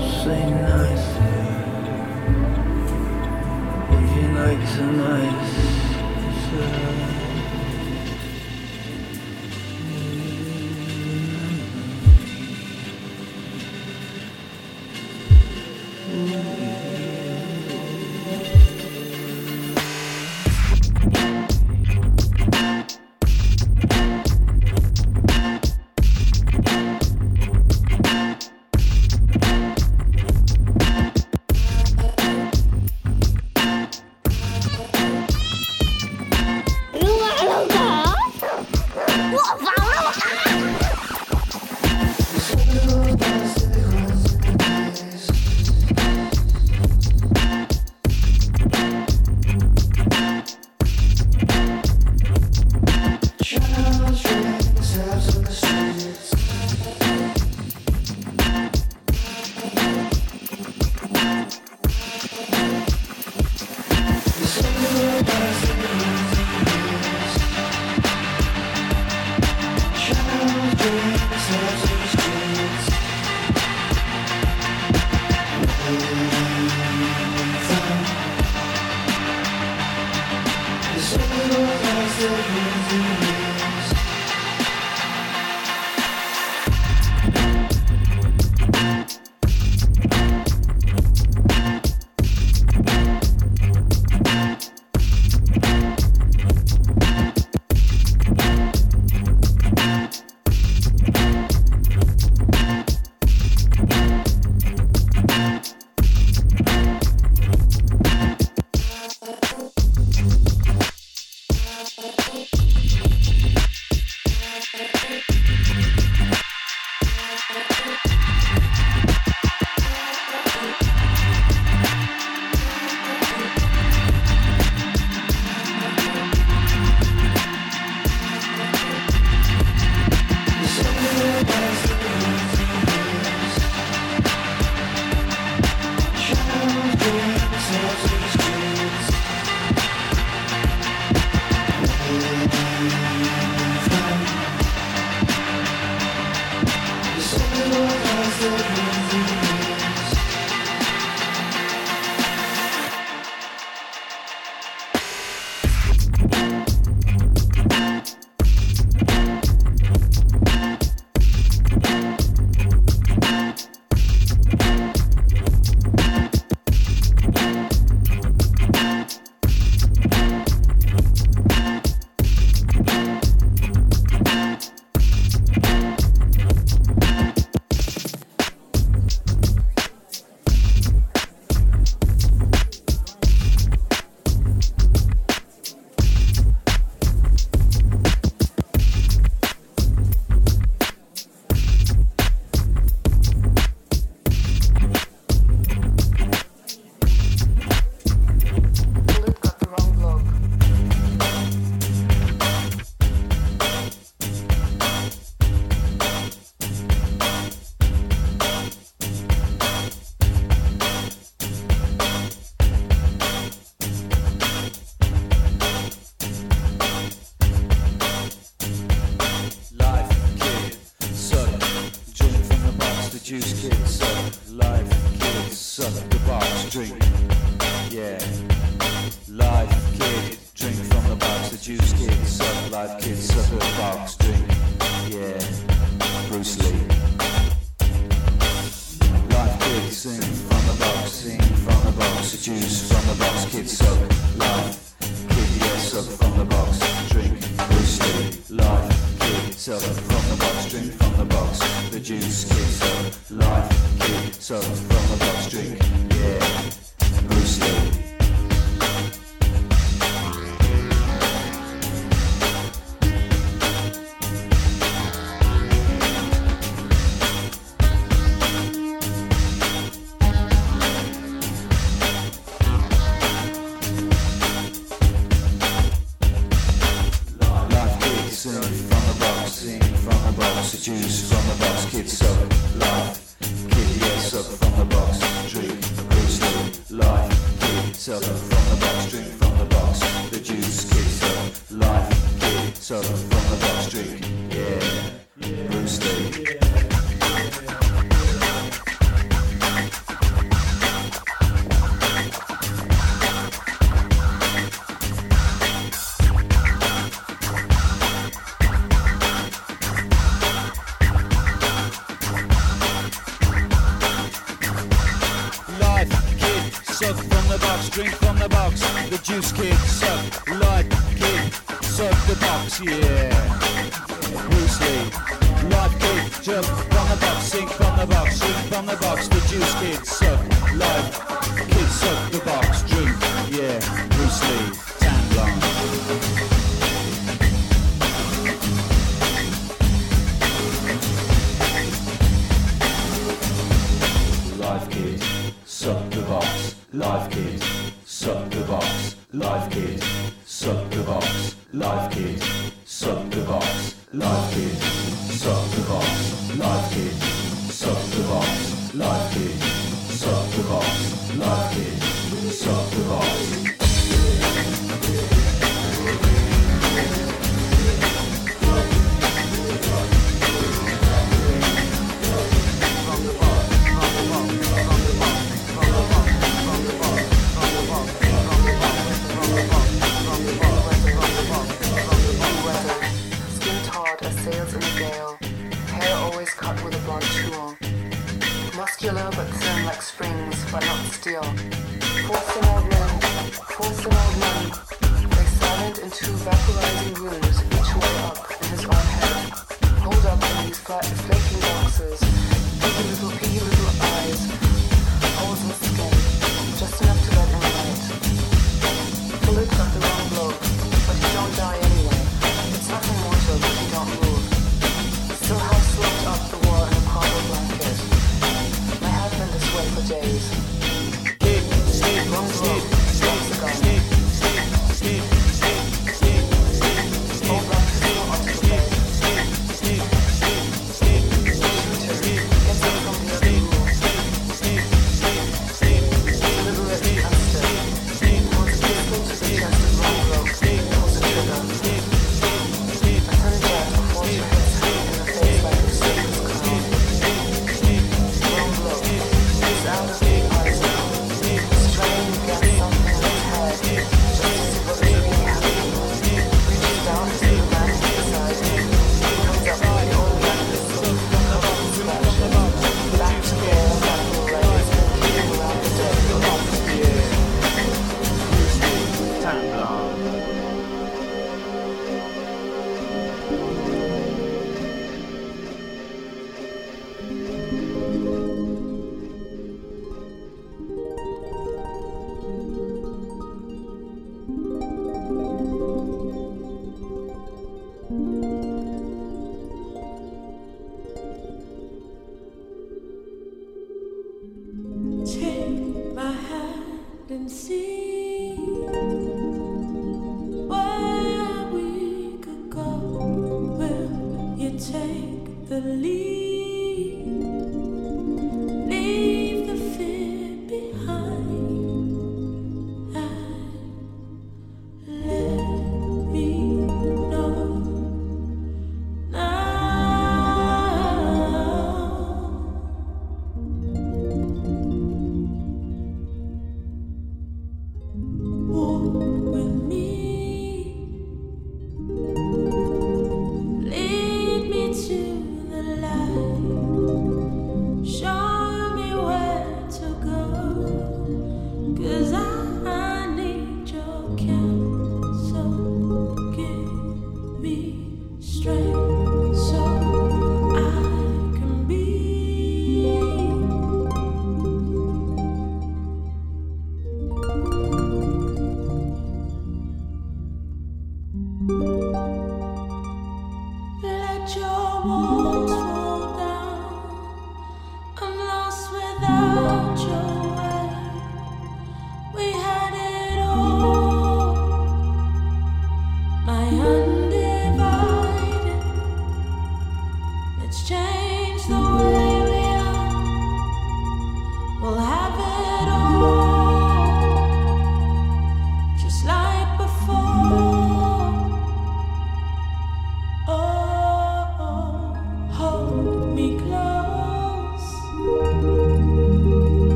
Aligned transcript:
say 0.00 0.50
you 4.16 4.28
like 4.34 4.66
some 4.68 5.00
ice? 5.00 7.05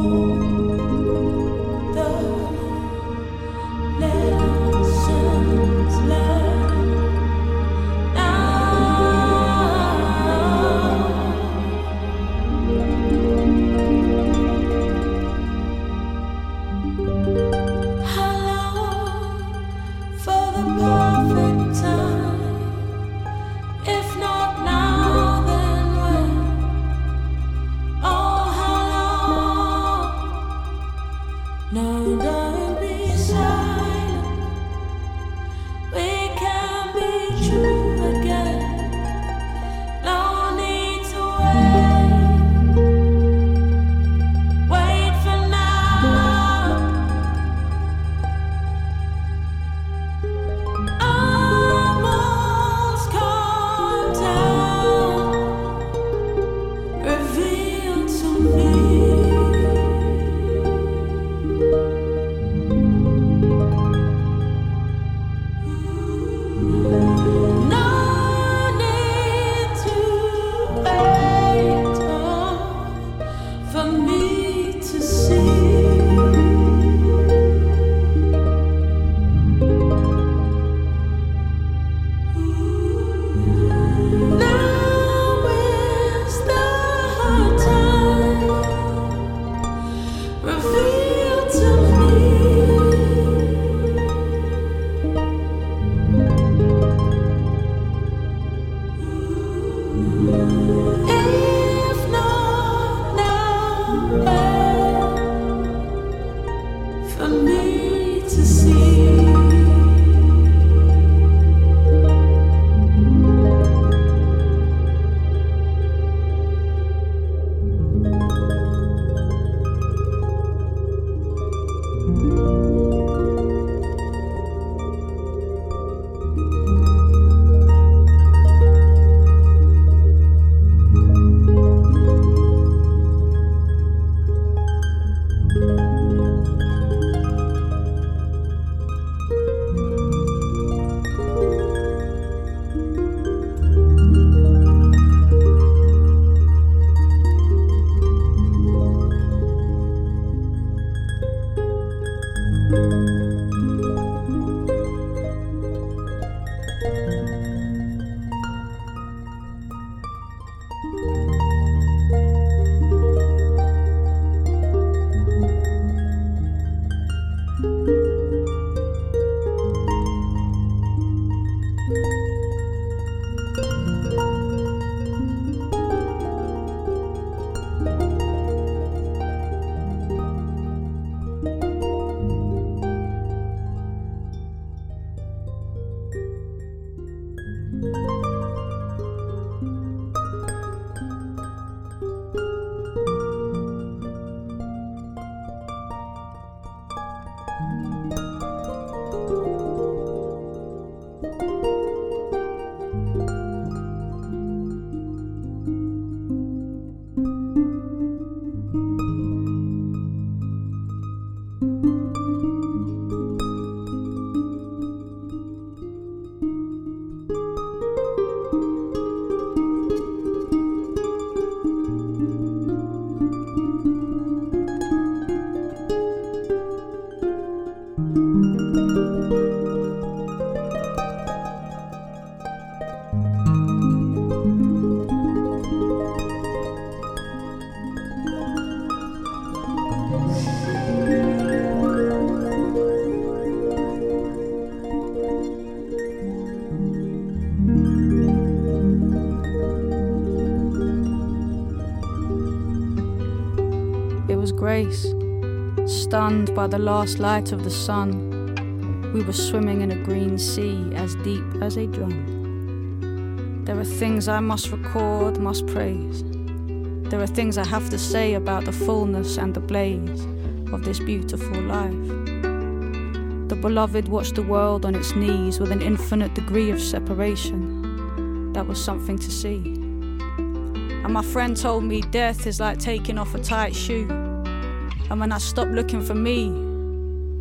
Thank 0.00 0.34
you. 0.34 0.39
Stunned 255.86 256.54
by 256.54 256.66
the 256.66 256.78
last 256.78 257.18
light 257.18 257.52
of 257.52 257.64
the 257.64 257.70
sun. 257.70 259.12
We 259.12 259.22
were 259.22 259.32
swimming 259.32 259.82
in 259.82 259.90
a 259.90 260.04
green 260.04 260.38
sea 260.38 260.92
as 260.94 261.14
deep 261.16 261.44
as 261.60 261.76
a 261.76 261.86
drum. 261.86 263.62
There 263.64 263.78
are 263.78 263.84
things 263.84 264.28
I 264.28 264.40
must 264.40 264.70
record, 264.70 265.38
must 265.38 265.66
praise. 265.66 266.24
There 267.10 267.20
are 267.20 267.26
things 267.26 267.58
I 267.58 267.66
have 267.66 267.90
to 267.90 267.98
say 267.98 268.34
about 268.34 268.64
the 268.64 268.72
fullness 268.72 269.36
and 269.36 269.52
the 269.52 269.60
blaze 269.60 270.24
of 270.72 270.84
this 270.84 270.98
beautiful 270.98 271.60
life. 271.60 272.08
The 273.48 273.58
beloved 273.60 274.08
watched 274.08 274.36
the 274.36 274.42
world 274.42 274.86
on 274.86 274.94
its 274.94 275.14
knees 275.14 275.60
with 275.60 275.72
an 275.72 275.82
infinite 275.82 276.34
degree 276.34 276.70
of 276.70 276.80
separation. 276.80 278.52
That 278.52 278.66
was 278.66 278.82
something 278.82 279.18
to 279.18 279.30
see. 279.30 279.56
And 281.04 281.12
my 281.12 281.22
friend 281.22 281.56
told 281.56 281.84
me 281.84 282.00
death 282.00 282.46
is 282.46 282.60
like 282.60 282.78
taking 282.78 283.18
off 283.18 283.34
a 283.34 283.40
tight 283.40 283.74
shoe. 283.74 284.19
And 285.10 285.18
when 285.18 285.32
I 285.32 285.38
stopped 285.38 285.72
looking 285.72 286.02
for 286.02 286.14
me, 286.14 286.50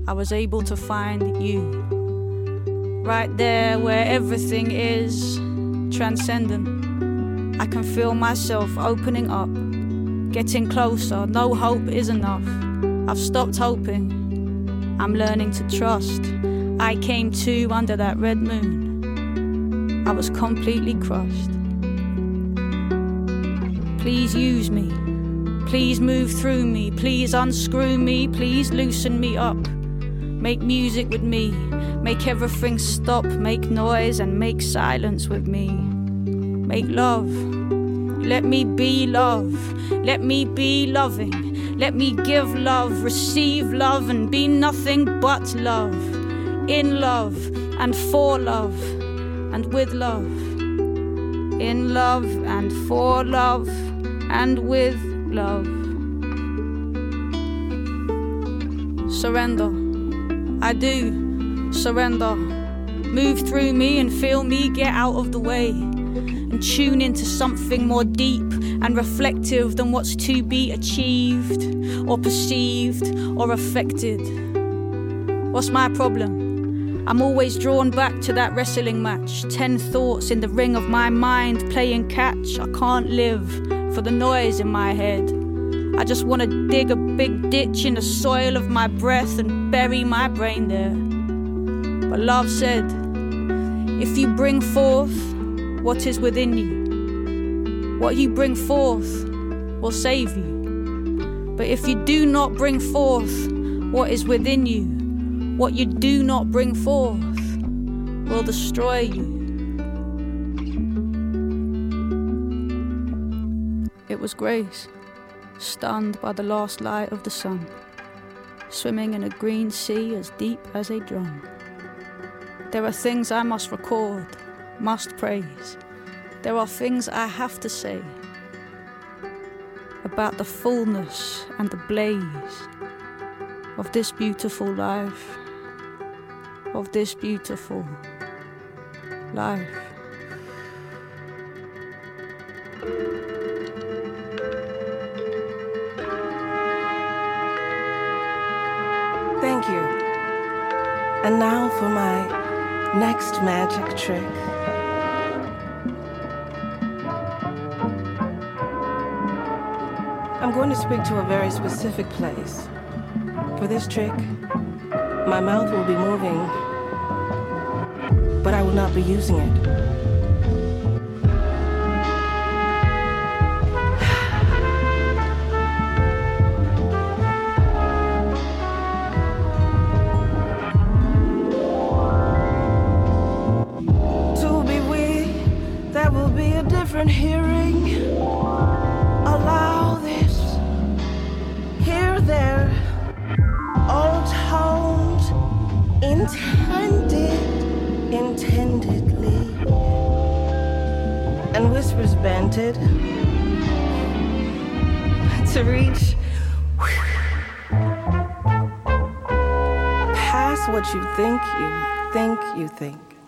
I 0.07 0.13
was 0.13 0.31
able 0.31 0.63
to 0.63 0.75
find 0.75 1.41
you. 1.41 1.61
right 3.09 3.35
there 3.37 3.79
where 3.79 4.05
everything 4.05 4.71
is 4.71 5.37
transcendent. 5.95 7.59
I 7.59 7.65
can 7.65 7.83
feel 7.83 8.13
myself 8.13 8.69
opening 8.77 9.31
up, 9.31 9.49
getting 10.31 10.69
closer. 10.69 11.25
No 11.25 11.55
hope 11.55 11.87
is 11.87 12.09
enough. 12.09 12.47
I've 13.09 13.17
stopped 13.17 13.57
hoping. 13.57 14.11
I'm 14.99 15.15
learning 15.15 15.51
to 15.51 15.67
trust. 15.77 16.21
I 16.79 16.95
came 17.01 17.31
to 17.45 17.67
under 17.71 17.95
that 17.97 18.17
red 18.17 18.37
moon. 18.37 20.07
I 20.07 20.11
was 20.11 20.29
completely 20.29 20.93
crushed. 20.95 21.51
Please 23.99 24.35
use 24.35 24.69
me. 24.69 25.08
Please 25.69 25.99
move 25.99 26.31
through 26.31 26.65
me. 26.65 26.89
Please 26.89 27.35
unscrew 27.35 27.99
me. 27.99 28.27
Please 28.27 28.71
loosen 28.71 29.19
me 29.19 29.37
up. 29.37 29.55
Make 29.67 30.61
music 30.61 31.09
with 31.09 31.21
me. 31.21 31.51
Make 32.01 32.25
everything 32.25 32.79
stop. 32.79 33.23
Make 33.25 33.69
noise 33.69 34.19
and 34.19 34.39
make 34.39 34.63
silence 34.63 35.27
with 35.27 35.47
me. 35.47 35.67
Make 35.69 36.87
love. 36.87 37.29
Let 37.29 38.43
me 38.43 38.63
be 38.63 39.05
love. 39.05 39.53
Let 39.91 40.21
me 40.21 40.43
be 40.43 40.87
loving. 40.87 41.77
Let 41.77 41.93
me 41.93 42.13
give 42.13 42.51
love, 42.55 43.03
receive 43.03 43.71
love, 43.71 44.09
and 44.09 44.31
be 44.31 44.47
nothing 44.47 45.19
but 45.19 45.53
love. 45.53 45.93
In 46.67 46.99
love 46.99 47.35
and 47.79 47.95
for 47.95 48.39
love 48.39 48.75
and 49.53 49.71
with 49.71 49.93
love. 49.93 50.25
In 51.61 51.93
love 51.93 52.25
and 52.47 52.71
for 52.87 53.23
love 53.23 53.69
and 54.31 54.67
with 54.67 55.08
love. 55.31 55.65
Surrender. 59.11 59.69
I 60.65 60.73
do 60.73 61.73
surrender. 61.73 62.35
Move 62.35 63.47
through 63.47 63.73
me 63.73 63.99
and 63.99 64.11
feel 64.13 64.43
me 64.43 64.69
get 64.69 64.93
out 64.93 65.15
of 65.15 65.31
the 65.31 65.39
way 65.39 65.69
and 65.69 66.61
tune 66.61 67.01
into 67.01 67.25
something 67.25 67.87
more 67.87 68.03
deep 68.03 68.51
and 68.81 68.95
reflective 68.95 69.75
than 69.77 69.91
what's 69.91 70.15
to 70.15 70.43
be 70.43 70.71
achieved 70.71 71.63
or 72.07 72.17
perceived 72.17 73.15
or 73.37 73.51
affected. 73.51 74.19
What's 75.51 75.69
my 75.69 75.89
problem? 75.89 77.07
I'm 77.07 77.21
always 77.21 77.57
drawn 77.57 77.89
back 77.89 78.21
to 78.21 78.33
that 78.33 78.53
wrestling 78.53 79.01
match. 79.01 79.43
Ten 79.49 79.79
thoughts 79.79 80.29
in 80.29 80.41
the 80.41 80.49
ring 80.49 80.75
of 80.75 80.87
my 80.89 81.09
mind 81.09 81.71
playing 81.71 82.07
catch. 82.09 82.59
I 82.59 82.67
can't 82.77 83.09
live 83.09 83.78
for 83.99 84.03
the 84.03 84.11
noise 84.11 84.61
in 84.61 84.69
my 84.69 84.93
head. 84.93 85.29
I 85.97 86.05
just 86.05 86.23
want 86.23 86.41
to 86.41 86.69
dig 86.69 86.89
a 86.89 86.95
big 86.95 87.49
ditch 87.49 87.83
in 87.83 87.95
the 87.95 88.01
soil 88.01 88.55
of 88.55 88.69
my 88.69 88.87
breath 88.87 89.37
and 89.39 89.69
bury 89.73 90.05
my 90.05 90.29
brain 90.29 90.69
there. 90.69 90.95
But 92.09 92.21
love 92.21 92.49
said, 92.49 92.85
if 94.01 94.17
you 94.17 94.27
bring 94.37 94.61
forth 94.61 95.13
what 95.81 96.07
is 96.07 96.17
within 96.17 96.57
you, 96.57 97.99
what 97.99 98.15
you 98.15 98.29
bring 98.29 98.55
forth 98.55 99.25
will 99.81 99.91
save 99.91 100.29
you. 100.37 101.53
But 101.57 101.67
if 101.67 101.85
you 101.85 101.95
do 102.05 102.25
not 102.25 102.53
bring 102.53 102.79
forth 102.79 103.51
what 103.91 104.11
is 104.11 104.23
within 104.23 104.65
you, 104.65 104.85
what 105.57 105.73
you 105.73 105.85
do 105.85 106.23
not 106.23 106.51
bring 106.51 106.73
forth 106.73 107.19
will 108.29 108.43
destroy 108.43 108.99
you. 108.99 109.38
It 114.19 114.21
was 114.21 114.33
grace 114.33 114.89
stunned 115.59 116.19
by 116.19 116.33
the 116.33 116.43
last 116.43 116.81
light 116.81 117.13
of 117.13 117.23
the 117.23 117.29
sun, 117.29 117.65
swimming 118.67 119.13
in 119.13 119.23
a 119.23 119.29
green 119.29 119.71
sea 119.71 120.13
as 120.15 120.29
deep 120.31 120.59
as 120.73 120.89
a 120.89 120.99
drum. 120.99 121.41
There 122.71 122.83
are 122.83 122.91
things 122.91 123.31
I 123.31 123.43
must 123.43 123.71
record, 123.71 124.27
must 124.77 125.15
praise. 125.15 125.77
There 126.41 126.57
are 126.57 126.67
things 126.67 127.07
I 127.07 127.27
have 127.27 127.61
to 127.61 127.69
say 127.69 128.01
about 130.03 130.37
the 130.37 130.43
fullness 130.43 131.45
and 131.57 131.69
the 131.69 131.81
blaze 131.87 132.67
of 133.77 133.89
this 133.93 134.11
beautiful 134.11 134.69
life, 134.73 135.37
of 136.73 136.91
this 136.91 137.15
beautiful 137.15 137.87
life. 139.33 139.88
And 151.29 151.37
now 151.37 151.69
for 151.69 151.87
my 151.87 152.25
next 152.97 153.33
magic 153.43 153.95
trick. 153.95 154.23
I'm 160.41 160.51
going 160.51 160.71
to 160.71 160.75
speak 160.75 161.03
to 161.03 161.19
a 161.19 161.25
very 161.27 161.51
specific 161.51 162.09
place. 162.09 162.67
For 163.59 163.67
this 163.67 163.87
trick, 163.87 164.11
my 165.27 165.39
mouth 165.39 165.71
will 165.71 165.83
be 165.83 165.93
moving, 165.93 166.39
but 168.41 168.55
I 168.55 168.63
will 168.63 168.73
not 168.73 168.95
be 168.95 169.03
using 169.03 169.35
it. 169.35 169.88
Banted 202.59 202.75
to 205.53 205.63
reach 205.63 206.15
past 210.13 210.69
what 210.69 210.85
you 210.93 211.01
think 211.15 211.41
you 211.59 211.69
think 212.11 212.39
you 212.57 212.67
think. 212.67 213.18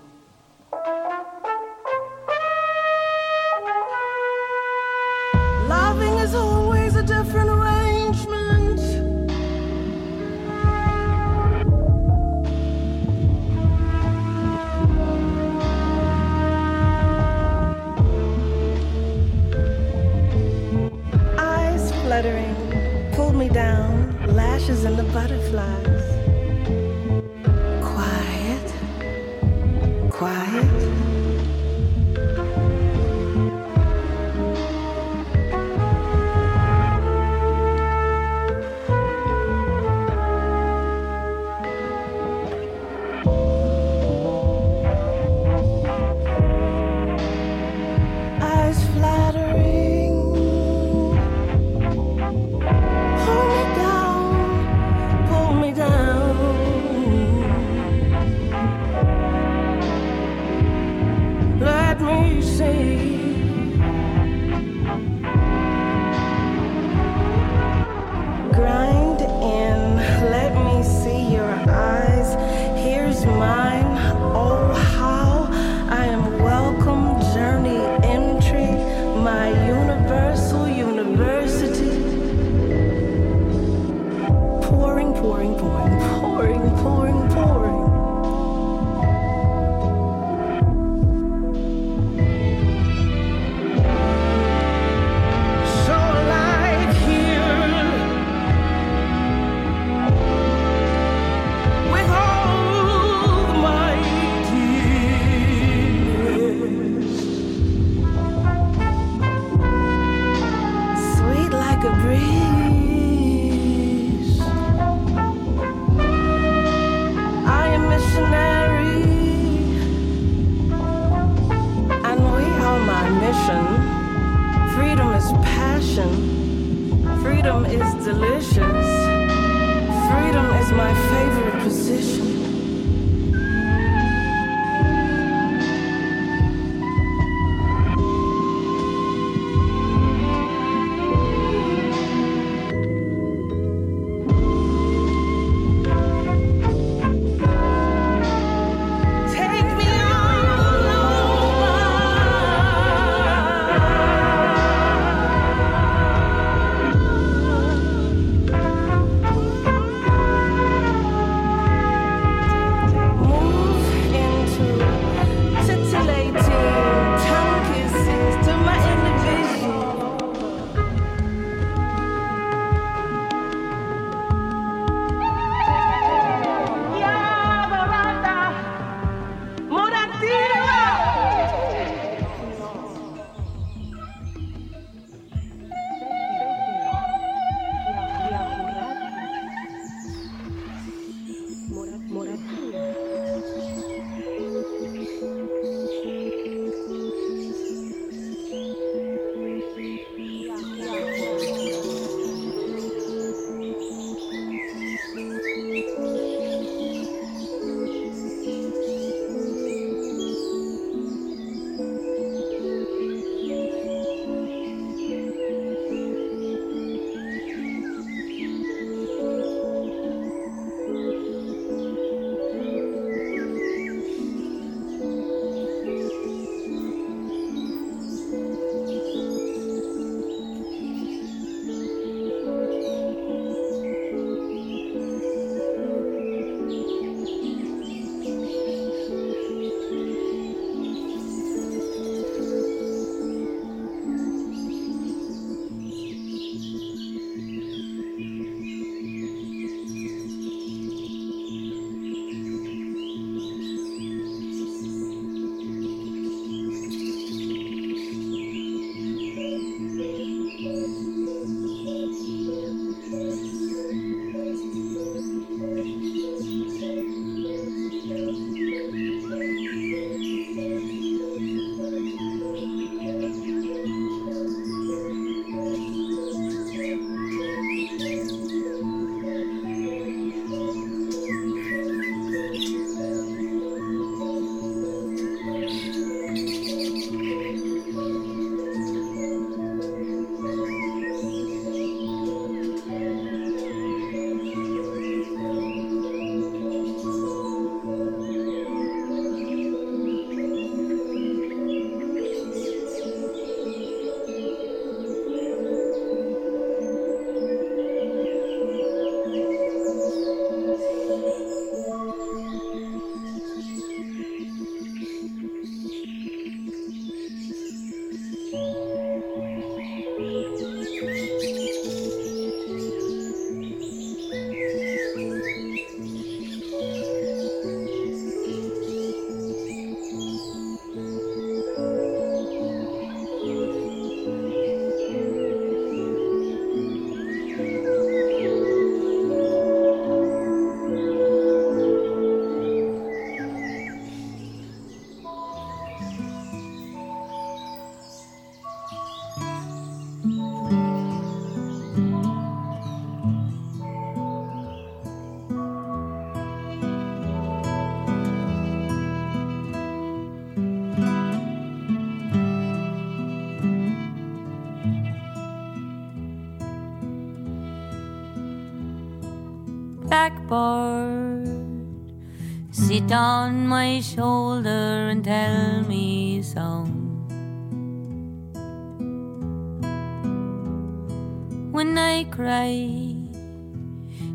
My 373.81 373.99
shoulder 373.99 375.09
and 375.11 375.23
tell 375.25 375.81
me 375.91 376.39
song. 376.43 376.91
When 381.71 381.97
I 381.97 382.25
cry, 382.25 382.77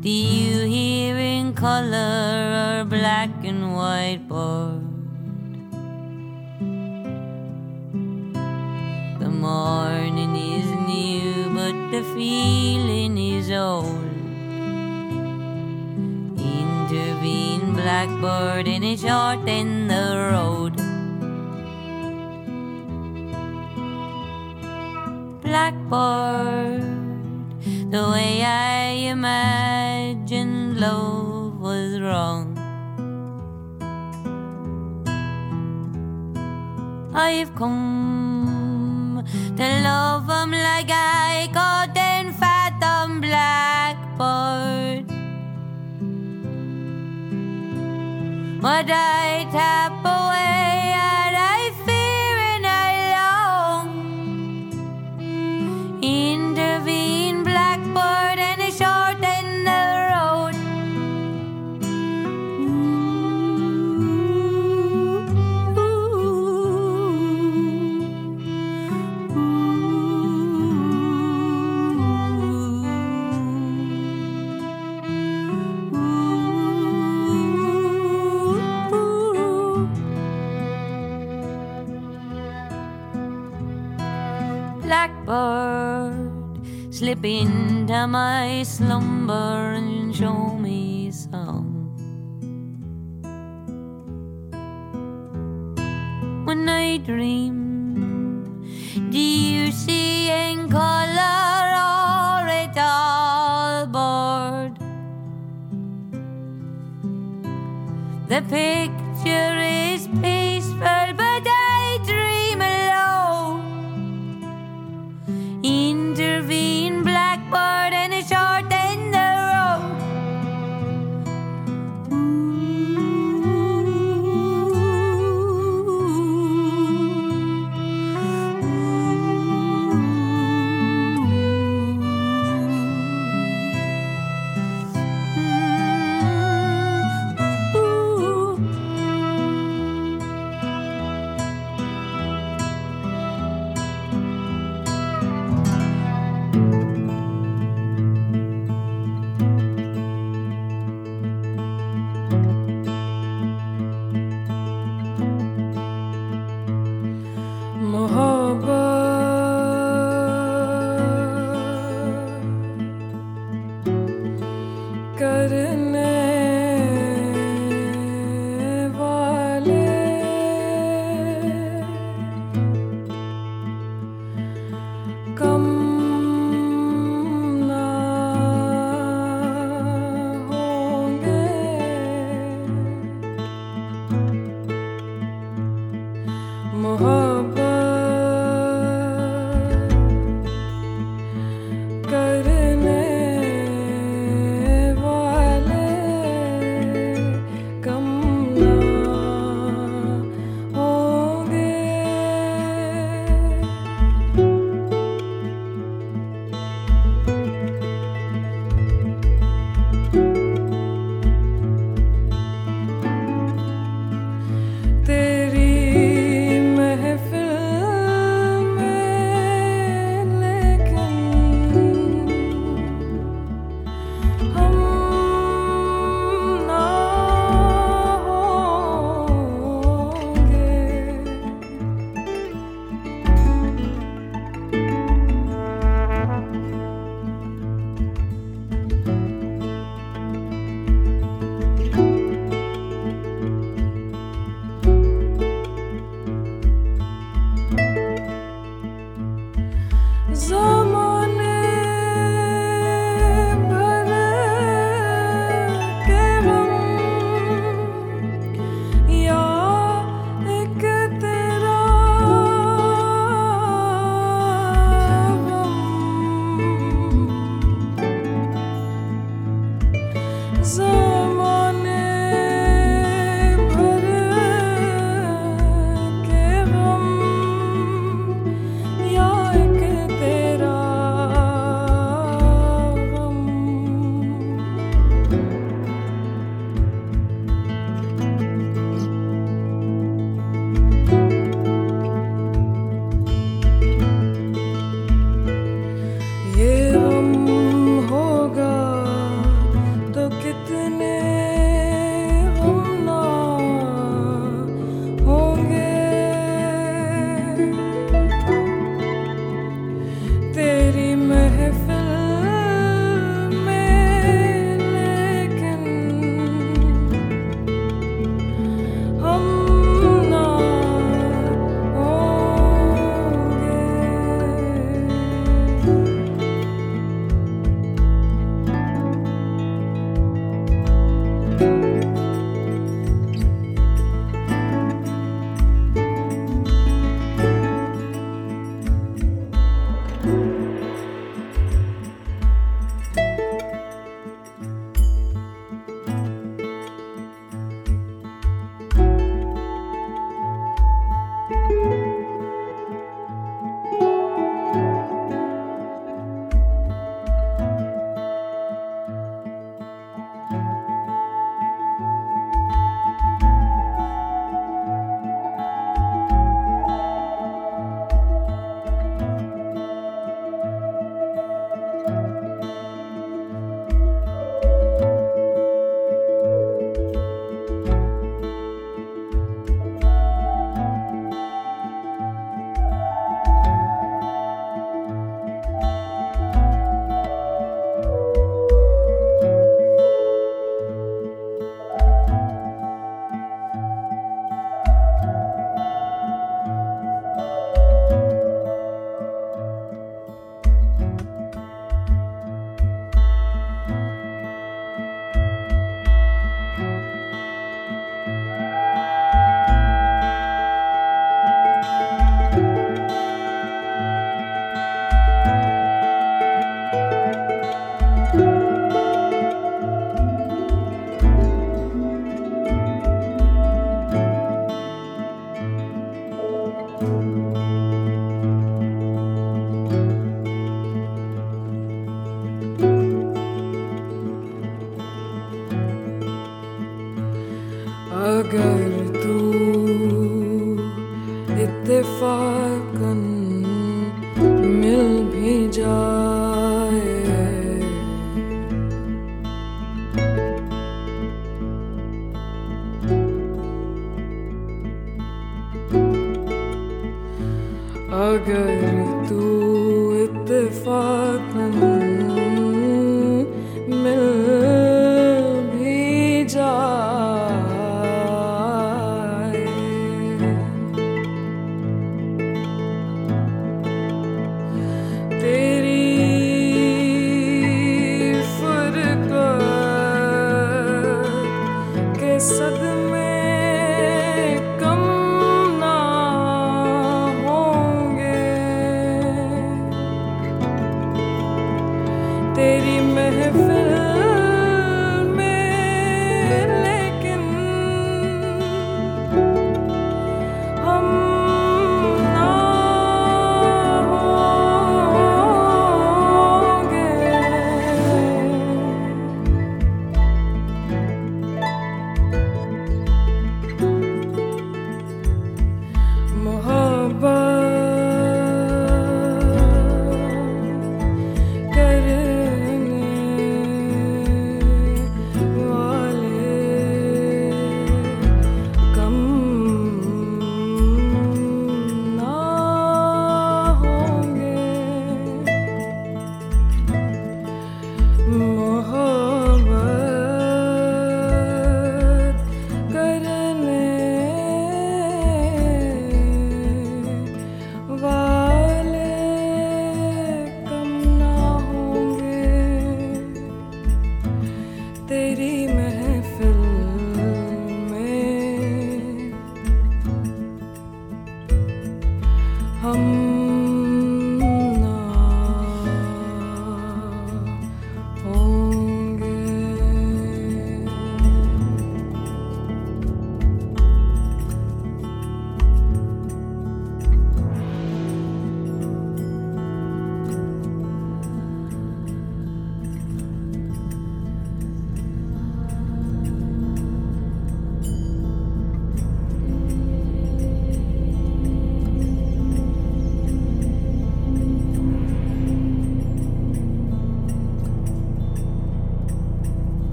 do 0.00 0.08
you 0.08 0.64
hear 0.74 1.18
in 1.18 1.52
color 1.52 2.14
or 2.62 2.84
black 2.86 3.32
and 3.44 3.76
white 3.76 4.24
board? 4.28 4.73
Blackbird 18.24 18.68
in 18.68 18.84
a 18.84 18.96
short 18.96 19.46
in 19.48 19.83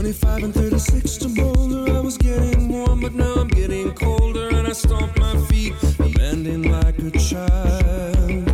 25 0.00 0.44
and 0.44 0.54
36 0.54 1.16
to 1.18 1.28
Boulder. 1.28 1.92
I 1.92 2.00
was 2.00 2.16
getting 2.16 2.68
warm, 2.68 3.00
but 3.00 3.12
now 3.12 3.34
I'm 3.34 3.48
getting 3.48 3.92
colder. 3.92 4.48
And 4.48 4.66
I 4.66 4.72
stomp 4.72 5.14
my 5.18 5.38
feet, 5.42 5.74
abandoned 5.98 6.72
like 6.72 6.98
a 7.00 7.10
child. 7.18 8.49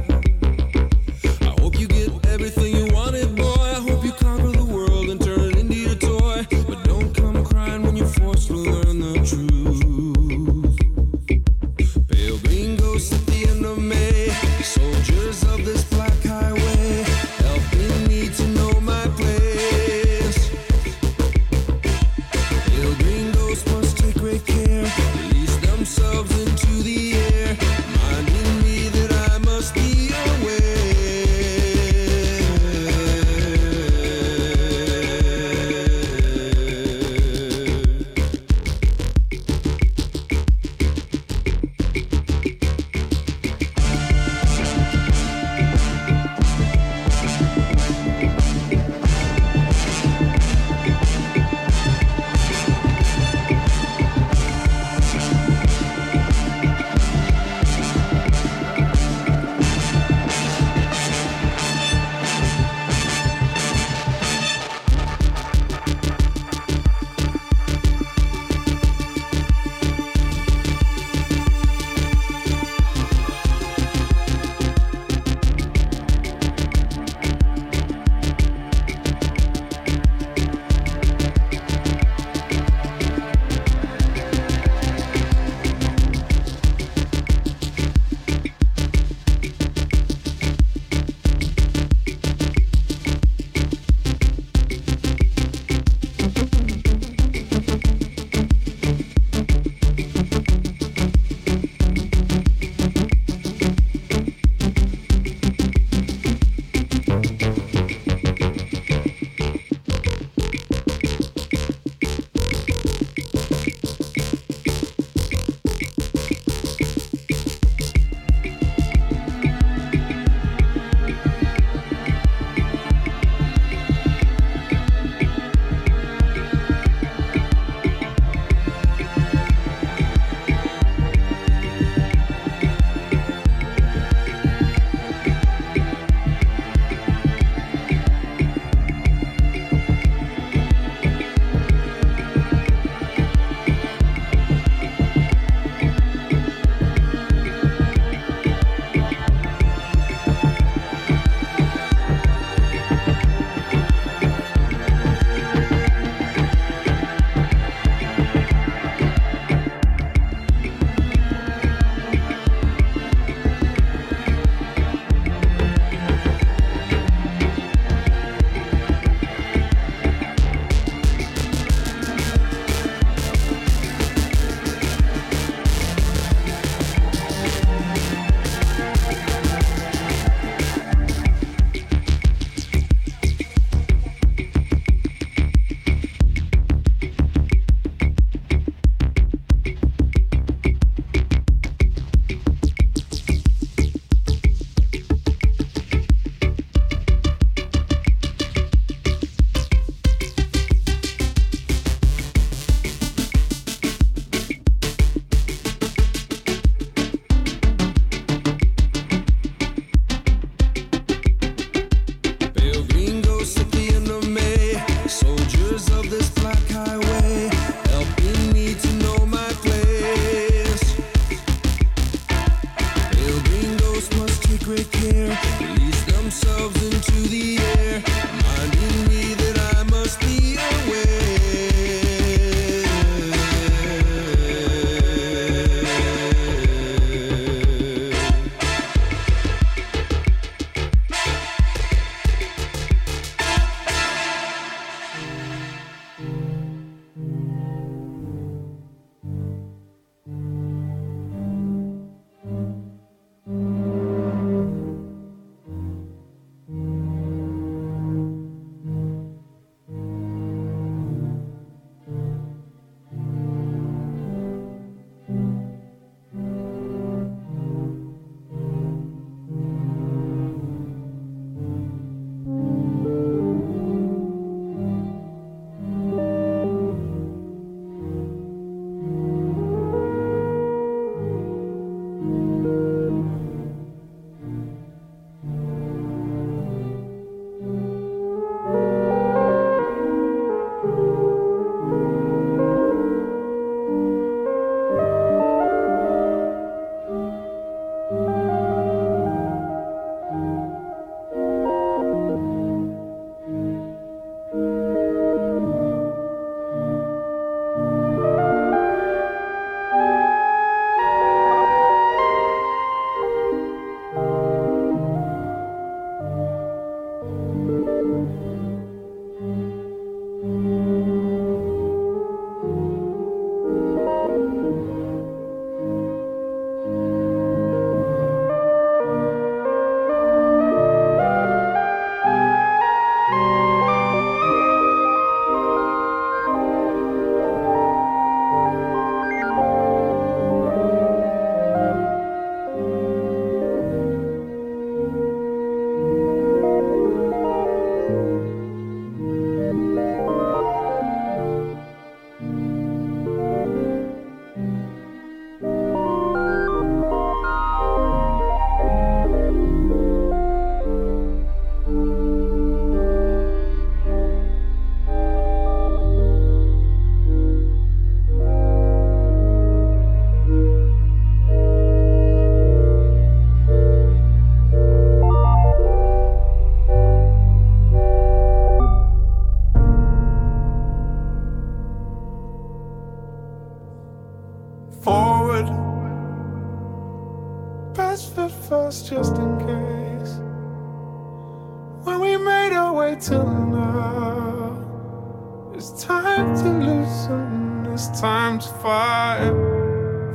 just 398.66 398.80
fight 398.82 399.52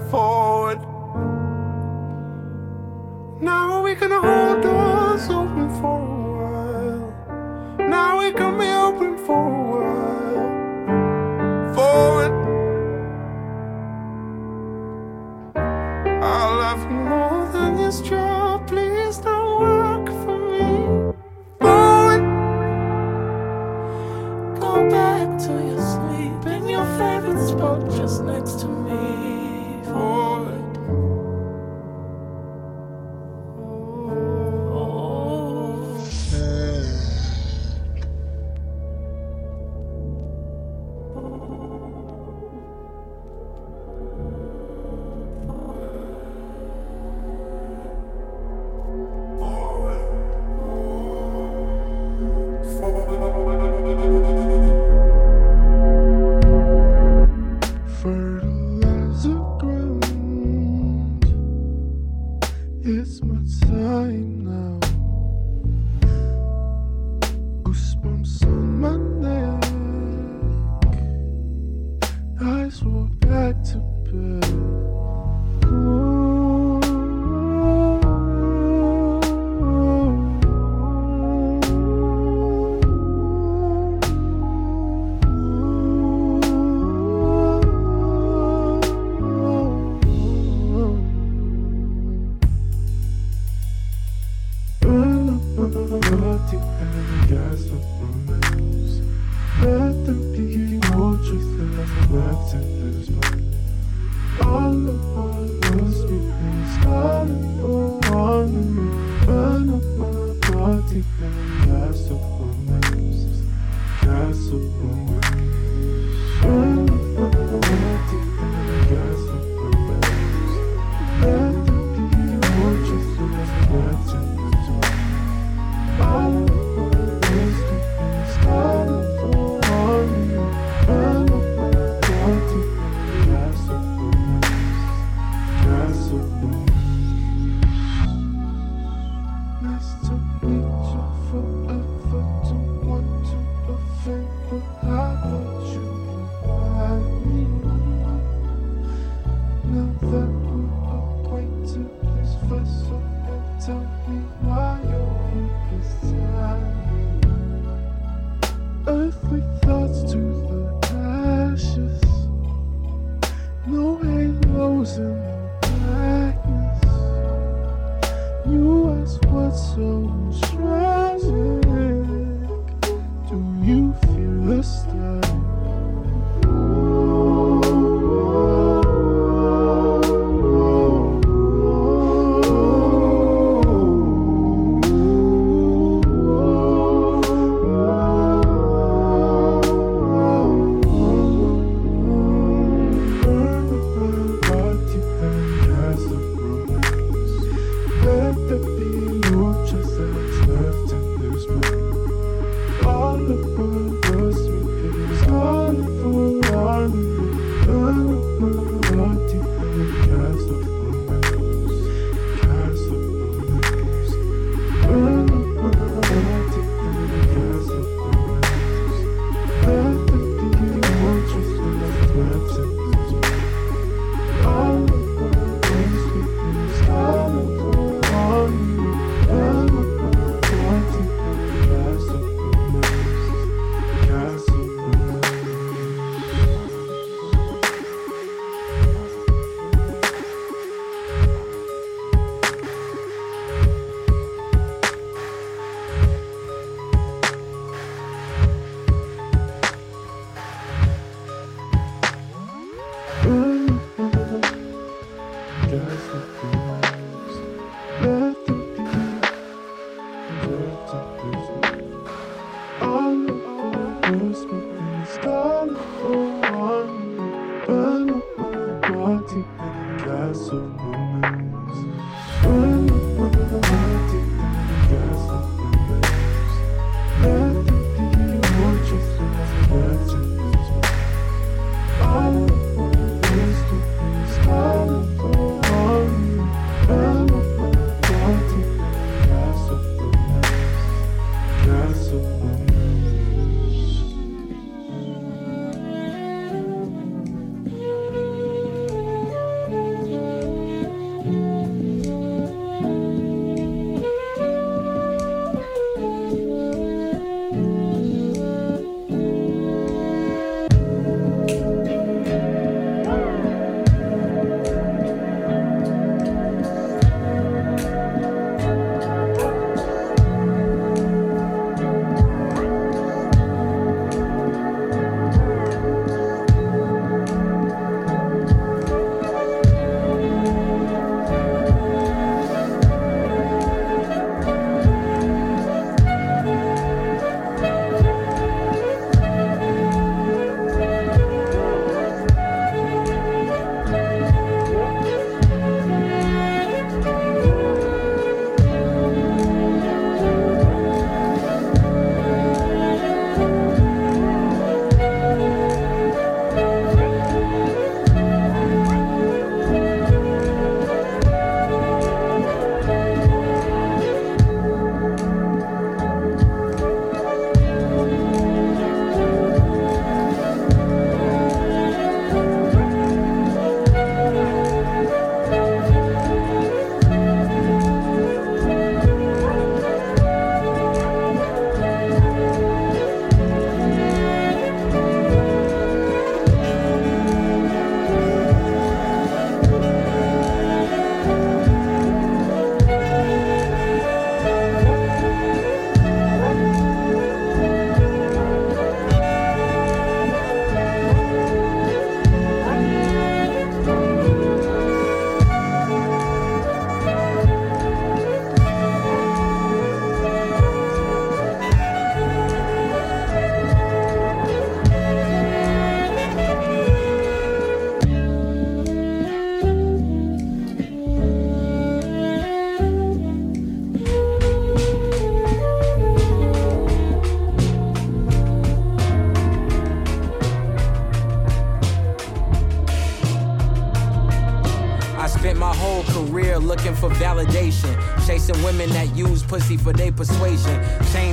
forward. 0.09 0.79
Now 3.41 3.84
we 3.84 3.95
can 3.95 4.11
hold 4.11 4.61
doors 4.63 5.29
open 5.29 5.69
for 5.79 5.99
a 5.99 6.27
while. 6.39 7.89
Now 7.89 8.19
we 8.19 8.32
can 8.32 8.57
make 8.57 8.70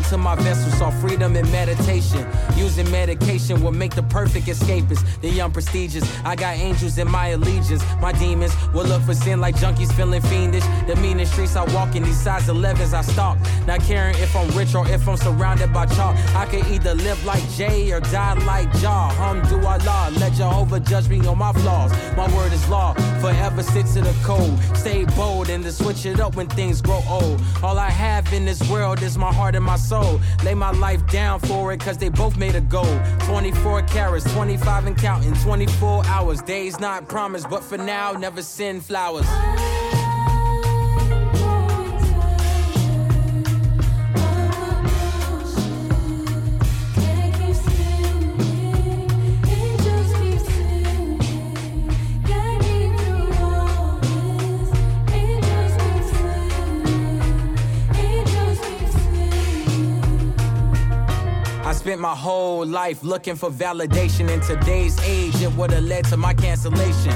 To 0.09 0.17
my 0.17 0.37
vessel, 0.37 0.71
saw 0.73 0.91
freedom 0.91 1.37
in 1.37 1.51
meditation. 1.51 2.27
Using 2.57 2.91
medication 2.91 3.63
will 3.63 3.73
make 3.73 3.95
the 3.95 4.03
perfect 4.05 4.47
escapist. 4.47 5.05
The 5.21 5.29
young 5.29 5.53
prestigious, 5.53 6.03
I 6.25 6.35
got 6.35 6.57
angels 6.57 6.97
in 6.97 7.11
my 7.11 7.29
allegiance. 7.29 7.83
My 8.01 8.13
demons 8.13 8.55
will 8.73 8.87
look 8.87 9.03
for 9.03 9.13
sin 9.13 9.39
like 9.39 9.55
junkies 9.57 9.93
feeling 9.93 10.23
fiendish. 10.23 10.65
The 10.87 10.97
meanest 10.97 11.33
streets 11.33 11.57
I 11.57 11.65
walk 11.75 11.95
in, 11.95 12.05
these 12.05 12.19
size 12.19 12.45
11s 12.45 12.95
I 12.95 13.03
stalk. 13.03 13.37
Not 13.67 13.81
caring 13.81 14.17
if 14.17 14.35
I'm 14.35 14.49
rich 14.57 14.75
or 14.75 14.89
if 14.89 15.07
I'm 15.07 15.19
surrounded 15.19 15.75
by 15.75 15.85
chalk. 15.85 16.17
I 16.35 16.47
can 16.47 16.65
either 16.73 16.95
live 16.95 17.23
like 17.27 17.47
Jay 17.51 17.93
or 17.93 18.01
die 18.01 18.33
like 18.47 18.73
Jah. 18.81 19.11
Hum 19.13 19.43
do 19.51 19.57
Allah, 19.67 20.11
let 20.19 20.33
Jehovah 20.33 20.81
judge 20.81 21.11
me 21.11 21.19
on 21.27 21.37
my 21.37 21.53
flaws. 21.53 21.93
My 22.17 22.35
word 22.35 22.55
is 22.55 22.67
law, 22.71 22.95
forever 23.21 23.63
stick 23.63 23.87
to 23.87 24.01
the 24.01 24.15
code. 24.23 24.59
Stay 24.77 25.05
bold 25.17 25.49
and 25.51 25.65
to 25.65 25.73
switch 25.73 26.07
it 26.07 26.21
up 26.21 26.37
when 26.37 26.49
things 26.49 26.81
grow 26.81 27.03
old. 27.09 27.41
All 27.63 27.79
I 27.79 27.91
have 27.91 28.33
in 28.33 28.45
this 28.45 28.61
world 28.71 29.03
is 29.03 29.19
my 29.19 29.33
heart 29.33 29.55
and 29.55 29.65
my 29.65 29.77
soul. 29.77 30.21
Lay 30.45 30.55
my 30.55 30.71
life 30.71 31.07
down 31.09 31.41
for 31.41 31.73
it, 31.73 31.81
cause 31.81 31.99
they 31.99 32.09
both 32.09 32.37
made 32.37 32.55
a 32.55 32.61
goal. 32.61 32.99
24 33.21 33.83
carats, 33.83 34.31
25 34.33 34.87
and 34.87 34.97
counting, 34.97 35.35
24 35.35 36.07
hours. 36.07 36.43
Days 36.43 36.79
not 36.79 37.09
promised, 37.09 37.49
but 37.51 37.63
for 37.63 37.79
now, 37.79 38.13
never 38.13 38.43
send 38.43 38.85
flowers. 38.85 39.27
Spent 61.99 62.03
my 62.03 62.15
whole 62.15 62.65
life 62.65 63.03
looking 63.03 63.37
for 63.37 63.51
validation. 63.51 64.31
In 64.31 64.41
today's 64.41 64.99
age, 65.01 65.35
it 65.43 65.53
would 65.57 65.73
have 65.73 65.85
led 65.85 66.05
to 66.07 66.17
my 66.17 66.35
cancellation. 66.35 67.13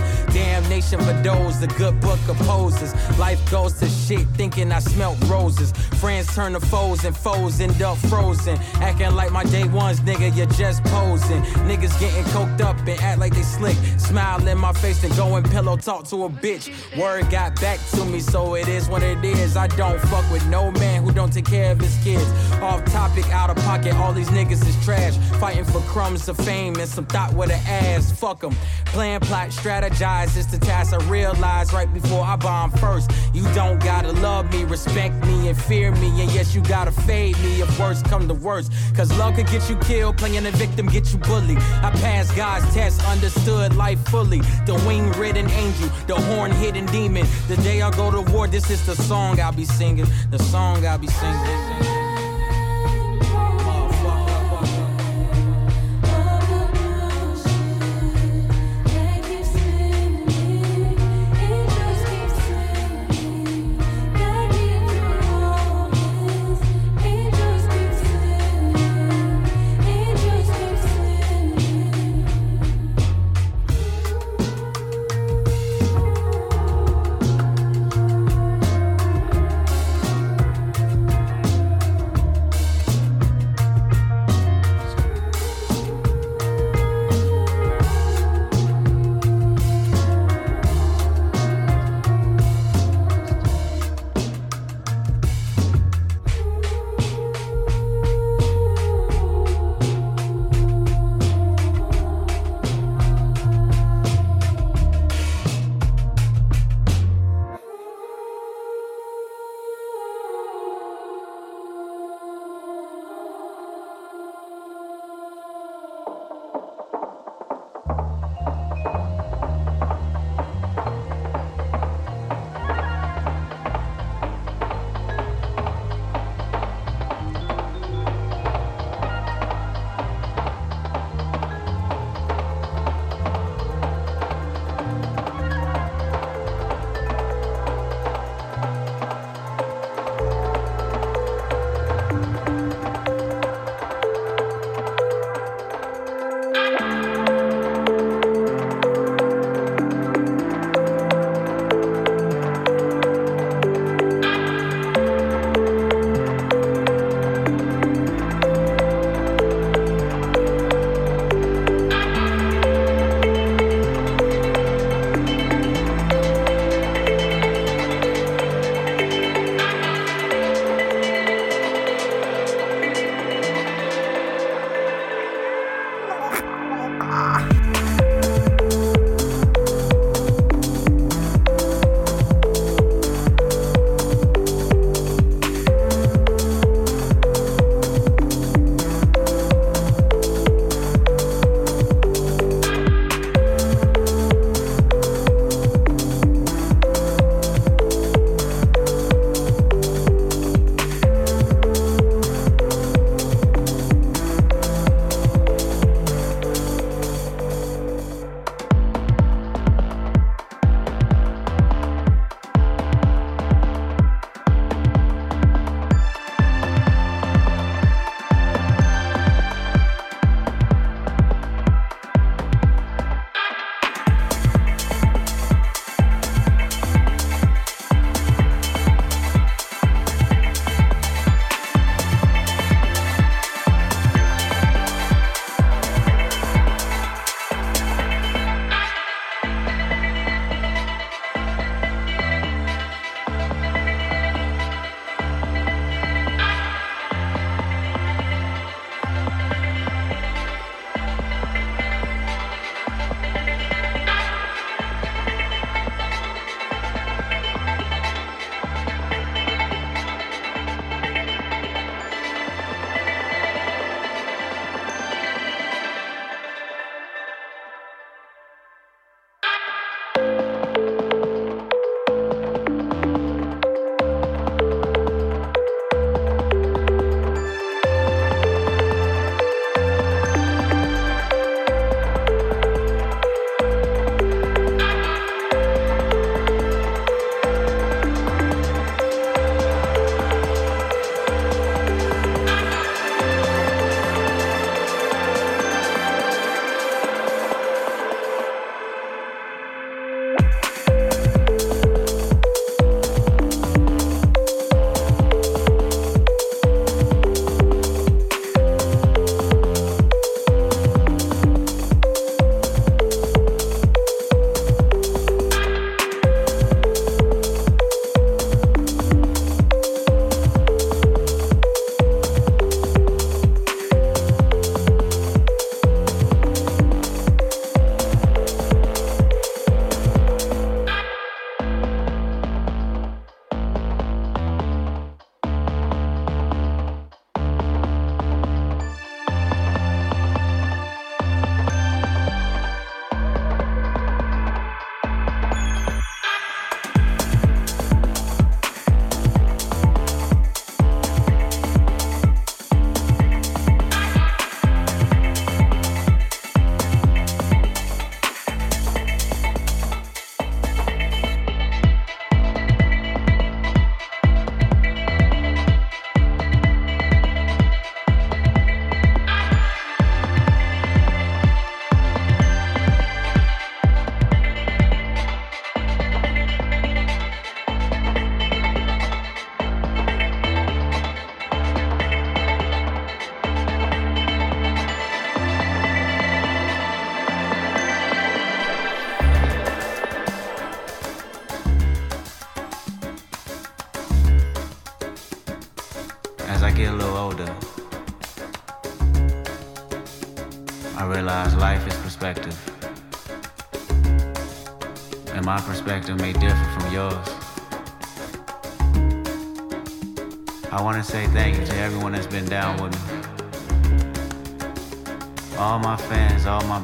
For 0.81 0.97
those, 1.23 1.61
the 1.61 1.66
good 1.66 2.01
book 2.01 2.18
of 2.29 2.37
poses. 2.39 2.95
Life 3.18 3.39
goes 3.51 3.75
to 3.75 3.89
shit, 3.89 4.27
thinking 4.39 4.73
I 4.73 4.79
smelt 4.79 5.23
roses. 5.29 5.70
Friends 6.01 6.35
turn 6.35 6.55
to 6.55 6.61
foes, 6.61 7.05
and 7.05 7.14
foes 7.14 7.61
end 7.61 7.83
up 7.83 7.99
frozen. 7.99 8.57
Acting 8.77 9.14
like 9.14 9.33
my 9.33 9.45
day 9.45 9.68
ones, 9.68 10.01
nigga, 10.01 10.35
you're 10.35 10.47
just 10.47 10.83
posing. 10.85 11.43
Niggas 11.68 12.01
getting 12.01 12.25
coked 12.33 12.62
up 12.62 12.79
and 12.79 12.99
act 13.01 13.20
like 13.20 13.35
they 13.35 13.43
slick. 13.43 13.77
Smile 13.99 14.49
in 14.49 14.57
my 14.57 14.73
face 14.73 15.05
and 15.05 15.14
go 15.14 15.37
and 15.37 15.45
pillow 15.51 15.77
talk 15.77 16.05
to 16.09 16.25
a 16.25 16.31
bitch. 16.31 16.70
Word 16.99 17.31
got 17.31 17.61
back 17.61 17.79
to 17.91 18.05
me, 18.07 18.20
so 18.20 18.55
it 18.55 18.66
is 18.66 18.89
what 18.89 19.03
it 19.03 19.23
is. 19.23 19.59
I 19.59 19.66
don't 19.66 20.01
fuck 20.01 20.29
with 20.33 20.47
no 20.49 20.70
man 20.73 21.03
who 21.05 21.12
don't 21.12 21.33
take 21.33 21.45
care 21.45 21.73
of 21.73 21.81
his 21.81 21.97
kids. 22.03 22.27
Off 22.62 22.83
topic, 22.87 23.29
out 23.29 23.51
of 23.51 23.57
pocket, 23.64 23.95
all 23.97 24.14
these 24.14 24.31
niggas 24.31 24.66
is 24.66 24.85
trash. 24.85 25.18
Fighting 25.39 25.64
for 25.64 25.81
crumbs 25.83 26.29
of 26.31 26.39
fame 26.39 26.77
and 26.77 26.89
some 26.89 27.05
thought 27.05 27.35
with 27.35 27.51
an 27.51 27.61
ass. 27.66 28.11
Fuck 28.12 28.41
them. 28.41 28.57
Plan, 28.87 29.20
plot, 29.20 29.51
strategize 29.51 30.37
is 30.37 30.47
the 30.47 30.62
I 30.69 30.97
realize 31.09 31.73
right 31.73 31.93
before 31.93 32.23
I 32.23 32.37
bomb 32.37 32.71
first. 32.73 33.11
You 33.33 33.45
don't 33.55 33.83
gotta 33.83 34.13
love 34.13 34.53
me, 34.53 34.65
respect 34.65 35.15
me, 35.25 35.49
and 35.49 35.61
fear 35.61 35.93
me. 35.93 36.09
And 36.21 36.31
yes, 36.33 36.55
you 36.55 36.61
gotta 36.63 36.93
fade 36.93 37.39
me 37.41 37.63
if 37.63 37.79
worse 37.79 38.03
come 38.03 38.29
to 38.29 38.35
worse. 38.35 38.69
Cause 38.95 39.17
love 39.19 39.37
could 39.37 39.47
get 39.47 39.69
you 39.71 39.77
killed, 39.79 40.19
playing 40.19 40.47
a 40.47 40.51
victim 40.51 40.87
get 40.87 41.13
you 41.13 41.19
bullied. 41.19 41.59
I 41.59 41.91
passed 41.91 42.37
God's 42.37 42.73
test, 42.75 43.05
understood 43.07 43.75
life 43.75 44.01
fully. 44.09 44.41
The 44.67 44.75
wing 44.87 45.11
ridden 45.13 45.49
angel, 45.51 45.89
the 46.07 46.17
horn 46.17 46.51
hidden 46.53 46.87
demon. 46.87 47.27
The 47.49 47.57
day 47.57 47.83
I 47.83 47.91
go 47.91 48.11
to 48.11 48.33
war, 48.33 48.47
this 48.47 48.71
is 48.71 48.85
the 48.87 48.95
song 48.95 49.41
I'll 49.41 49.53
be 49.53 49.65
singing. 49.65 50.07
The 50.31 50.39
song 50.39 50.85
I'll 50.87 50.99
be 50.99 51.09
singing. 51.09 51.91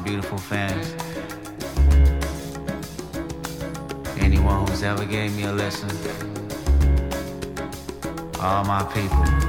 Beautiful 0.09 0.39
fans. 0.39 0.95
Anyone 4.17 4.65
who's 4.65 4.81
ever 4.81 5.05
gave 5.05 5.35
me 5.37 5.43
a 5.43 5.53
listen. 5.53 5.91
All 8.41 8.63
my 8.63 8.81
people. 8.91 9.48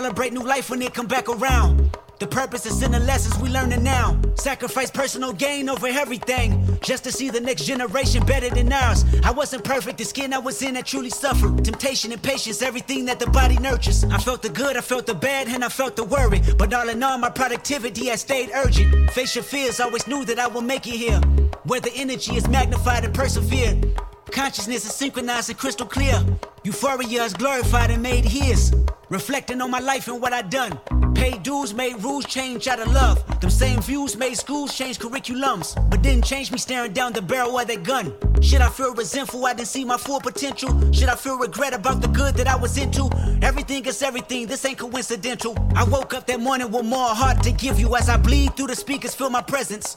Celebrate 0.00 0.32
new 0.32 0.42
life 0.42 0.70
when 0.70 0.80
it 0.80 0.94
come 0.94 1.06
back 1.06 1.28
around. 1.28 1.94
The 2.20 2.26
purpose 2.26 2.64
is 2.64 2.82
in 2.82 2.92
the 2.92 3.00
lessons 3.00 3.36
we 3.38 3.50
learning 3.50 3.84
now. 3.84 4.18
Sacrifice 4.34 4.90
personal 4.90 5.34
gain 5.34 5.68
over 5.68 5.88
everything. 5.88 6.78
Just 6.80 7.04
to 7.04 7.12
see 7.12 7.28
the 7.28 7.38
next 7.38 7.66
generation 7.66 8.24
better 8.24 8.48
than 8.48 8.72
ours. 8.72 9.04
I 9.22 9.30
wasn't 9.30 9.62
perfect, 9.62 9.98
the 9.98 10.06
skin 10.06 10.32
I 10.32 10.38
was 10.38 10.62
in, 10.62 10.74
I 10.78 10.80
truly 10.80 11.10
suffered. 11.10 11.62
Temptation 11.62 12.12
and 12.12 12.22
patience, 12.22 12.62
everything 12.62 13.04
that 13.04 13.20
the 13.20 13.26
body 13.26 13.58
nurtures. 13.58 14.02
I 14.04 14.16
felt 14.16 14.40
the 14.40 14.48
good, 14.48 14.78
I 14.78 14.80
felt 14.80 15.04
the 15.04 15.12
bad, 15.12 15.48
and 15.48 15.62
I 15.62 15.68
felt 15.68 15.96
the 15.96 16.04
worry. 16.04 16.40
But 16.56 16.72
all 16.72 16.88
in 16.88 17.02
all, 17.02 17.18
my 17.18 17.28
productivity 17.28 18.06
has 18.06 18.22
stayed 18.22 18.52
urgent. 18.54 19.10
Face 19.10 19.34
your 19.34 19.44
fears, 19.44 19.80
always 19.80 20.06
knew 20.06 20.24
that 20.24 20.38
I 20.38 20.46
will 20.46 20.62
make 20.62 20.86
it 20.86 20.96
here. 20.96 21.20
Where 21.64 21.80
the 21.80 21.92
energy 21.94 22.36
is 22.36 22.48
magnified 22.48 23.04
and 23.04 23.14
persevered. 23.14 24.00
Consciousness 24.32 24.84
is 24.84 24.94
synchronized 24.94 25.50
and 25.50 25.58
crystal 25.58 25.86
clear. 25.86 26.24
Euphoria 26.62 27.24
is 27.24 27.34
glorified 27.34 27.90
and 27.90 28.02
made 28.02 28.24
his. 28.24 28.72
Reflecting 29.08 29.60
on 29.60 29.70
my 29.70 29.80
life 29.80 30.06
and 30.06 30.22
what 30.22 30.32
I 30.32 30.42
done. 30.42 30.78
Paid 31.14 31.42
dues 31.42 31.74
made 31.74 32.02
rules 32.02 32.24
change 32.26 32.68
out 32.68 32.78
of 32.78 32.92
love. 32.92 33.24
Them 33.40 33.50
same 33.50 33.80
views 33.80 34.16
made 34.16 34.36
schools 34.36 34.76
change 34.76 34.98
curriculums. 34.98 35.74
But 35.90 36.02
didn't 36.02 36.24
change 36.24 36.52
me 36.52 36.58
staring 36.58 36.92
down 36.92 37.12
the 37.12 37.22
barrel 37.22 37.58
of 37.58 37.66
that 37.66 37.82
gun. 37.82 38.14
Should 38.40 38.60
I 38.60 38.68
feel 38.68 38.94
resentful 38.94 39.44
I 39.46 39.52
didn't 39.52 39.68
see 39.68 39.84
my 39.84 39.96
full 39.96 40.20
potential? 40.20 40.70
Should 40.92 41.08
I 41.08 41.16
feel 41.16 41.36
regret 41.36 41.74
about 41.74 42.00
the 42.00 42.08
good 42.08 42.36
that 42.36 42.46
I 42.46 42.56
was 42.56 42.78
into? 42.78 43.10
Everything 43.42 43.84
is 43.86 44.00
everything, 44.00 44.46
this 44.46 44.64
ain't 44.64 44.78
coincidental. 44.78 45.56
I 45.74 45.84
woke 45.84 46.14
up 46.14 46.26
that 46.28 46.40
morning 46.40 46.70
with 46.70 46.84
more 46.84 47.08
heart 47.08 47.42
to 47.42 47.52
give 47.52 47.80
you 47.80 47.96
as 47.96 48.08
I 48.08 48.16
bleed 48.16 48.56
through 48.56 48.68
the 48.68 48.76
speakers, 48.76 49.14
feel 49.14 49.30
my 49.30 49.42
presence. 49.42 49.96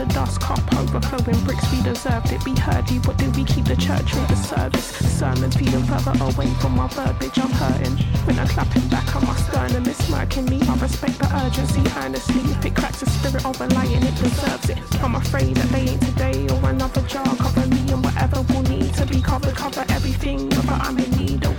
The 0.00 0.14
dust 0.14 0.40
cup 0.40 0.60
overflowing 0.78 1.38
bricks. 1.44 1.70
We 1.70 1.82
deserved 1.82 2.32
it. 2.32 2.42
We 2.46 2.58
heard 2.58 2.90
you, 2.90 3.00
but 3.00 3.18
did 3.18 3.36
we 3.36 3.44
keep 3.44 3.66
the 3.66 3.76
church 3.76 4.14
with 4.14 4.28
the 4.28 4.36
service? 4.36 4.86
Sermons 5.18 5.54
feeling 5.54 5.84
further 5.84 6.16
away 6.24 6.48
from 6.60 6.72
my 6.76 6.88
verbiage. 6.88 7.38
I'm 7.38 7.50
hurting. 7.50 7.96
When 8.24 8.38
I'm 8.38 8.48
clapping 8.48 8.88
back, 8.88 9.14
I 9.14 9.20
must 9.26 9.54
earn 9.54 9.72
and 9.76 9.86
it's 9.86 10.02
smirking 10.06 10.46
me. 10.46 10.58
I 10.62 10.74
respect 10.76 11.18
the 11.18 11.28
urgency 11.44 11.82
earnestly. 11.98 12.40
If 12.50 12.64
it 12.64 12.74
cracks 12.74 13.00
the 13.00 13.10
spirit 13.10 13.44
of 13.44 13.60
a 13.60 13.66
lion, 13.76 14.02
it 14.02 14.16
deserves 14.16 14.70
it. 14.70 14.78
I'm 15.02 15.16
afraid 15.16 15.56
that 15.56 15.68
they 15.68 15.92
ain't 15.92 16.00
today 16.00 16.48
or 16.48 16.70
another 16.70 17.02
jar. 17.02 17.36
Cover 17.36 17.66
me 17.66 17.80
and 17.92 18.02
whatever 18.02 18.40
will 18.48 18.62
need 18.62 18.94
to 18.94 19.04
be 19.04 19.20
covered. 19.20 19.54
Cover 19.54 19.84
everything, 19.90 20.48
but 20.48 20.80
I'm 20.80 20.98
in 20.98 21.10
need. 21.18 21.49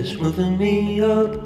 Is 0.00 0.16
moving 0.18 0.56
me 0.56 1.02
up. 1.02 1.39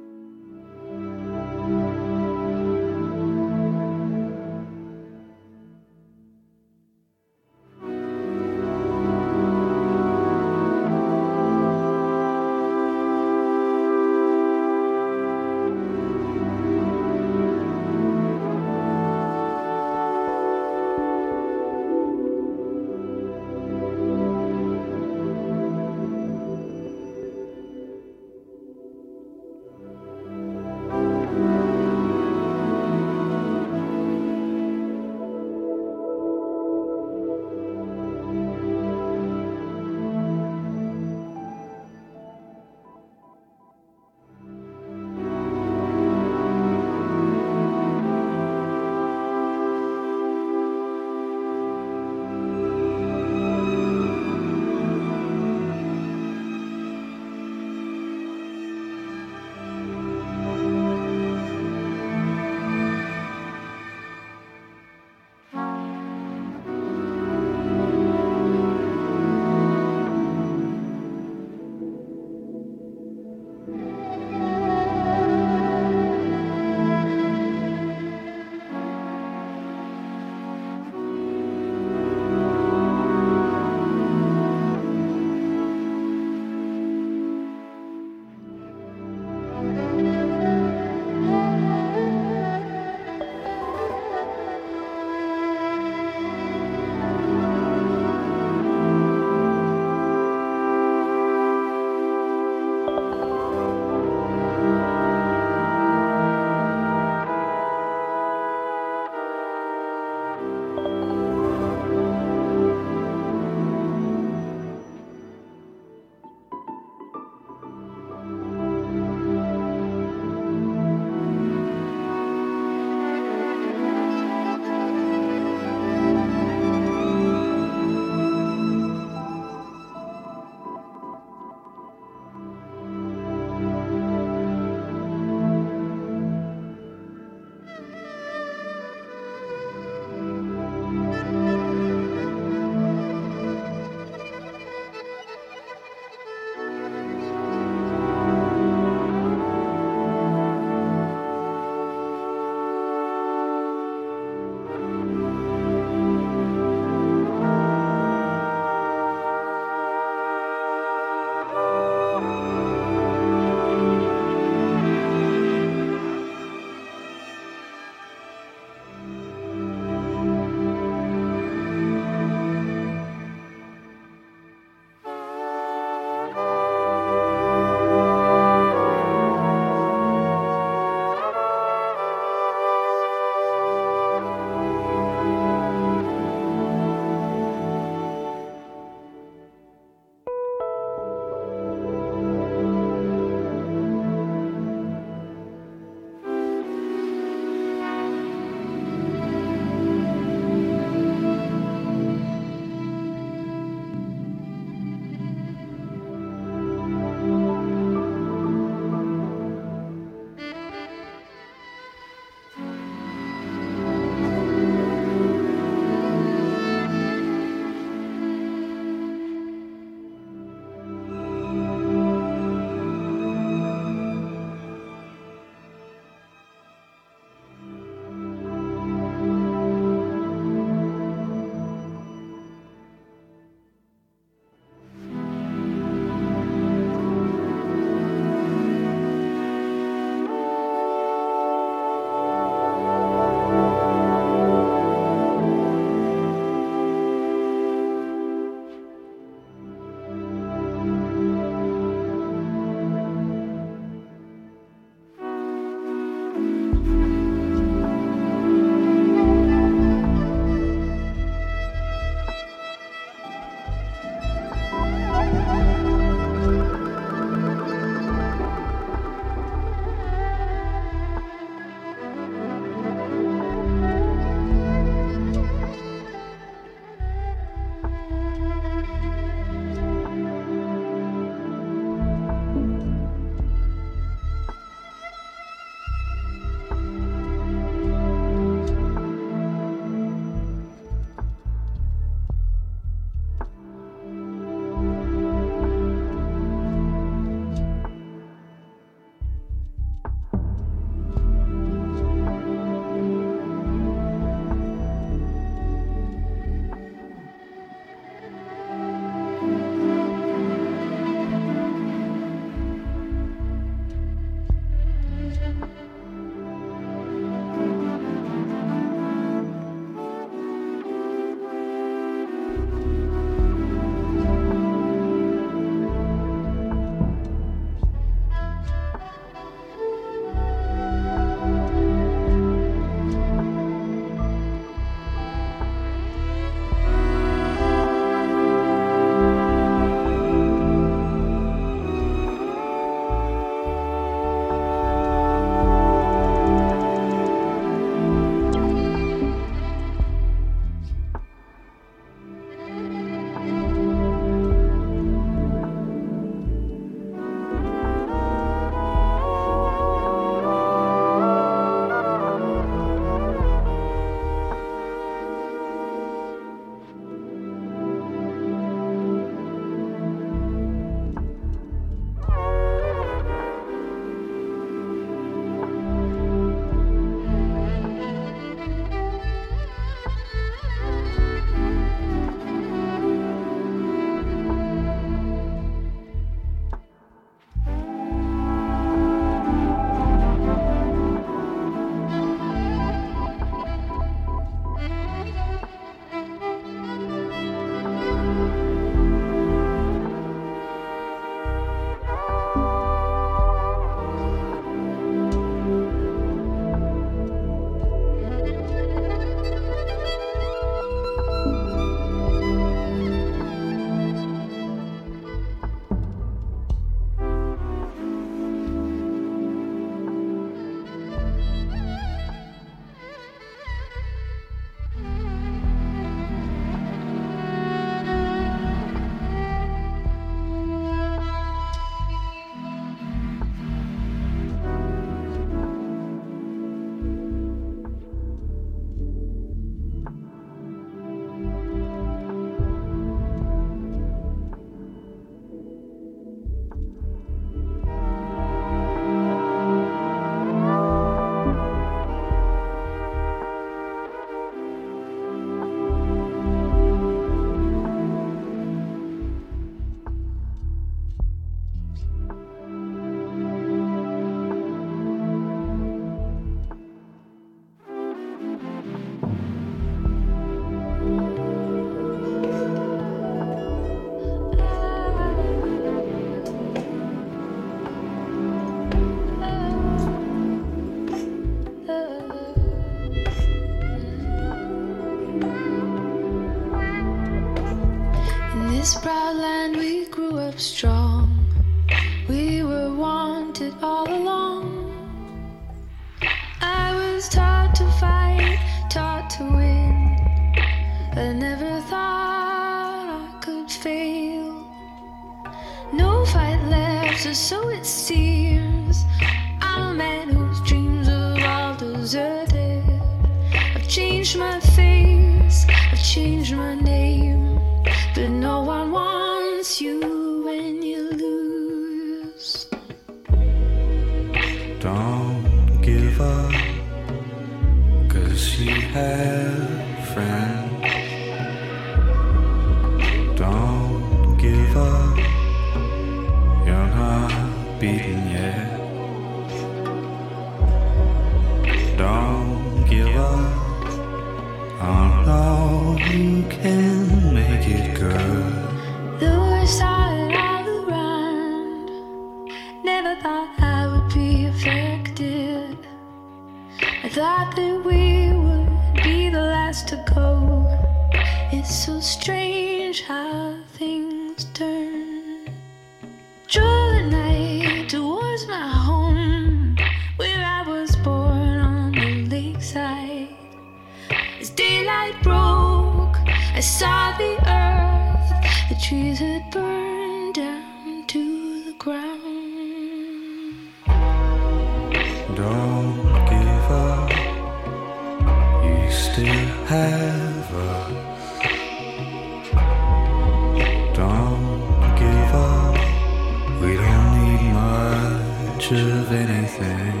much 598.70 598.80
of 598.80 599.12
anything. 599.12 600.00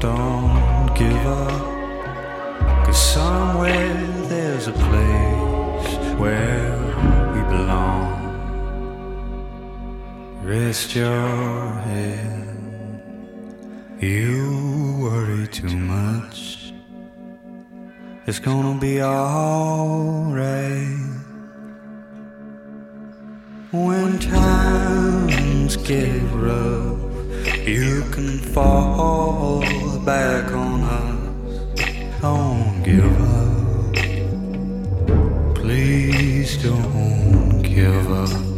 Don't 0.00 0.94
give 0.96 1.26
up, 1.26 2.86
cause 2.86 3.12
somewhere 3.12 3.94
there's 4.28 4.68
a 4.68 4.72
place 4.72 5.96
where 6.18 6.78
we 7.34 7.40
belong. 7.56 8.14
Rest 10.42 10.94
your 10.94 11.70
head, 11.88 13.02
you 14.00 14.98
worry 15.02 15.46
too 15.48 15.76
much. 15.76 16.72
It's 18.26 18.38
gonna 18.38 18.78
be 18.80 19.02
alright 19.02 20.96
when 23.72 24.18
time 24.18 25.45
Things 25.66 25.88
get 25.88 26.22
rough, 26.34 27.66
you 27.66 28.04
can 28.12 28.38
fall 28.38 29.62
back 30.04 30.52
on 30.52 30.80
us. 30.84 32.20
Don't 32.22 32.84
give 32.84 33.20
up. 33.20 33.94
Please 35.56 36.62
don't 36.62 37.62
give 37.62 38.12
up. 38.12 38.55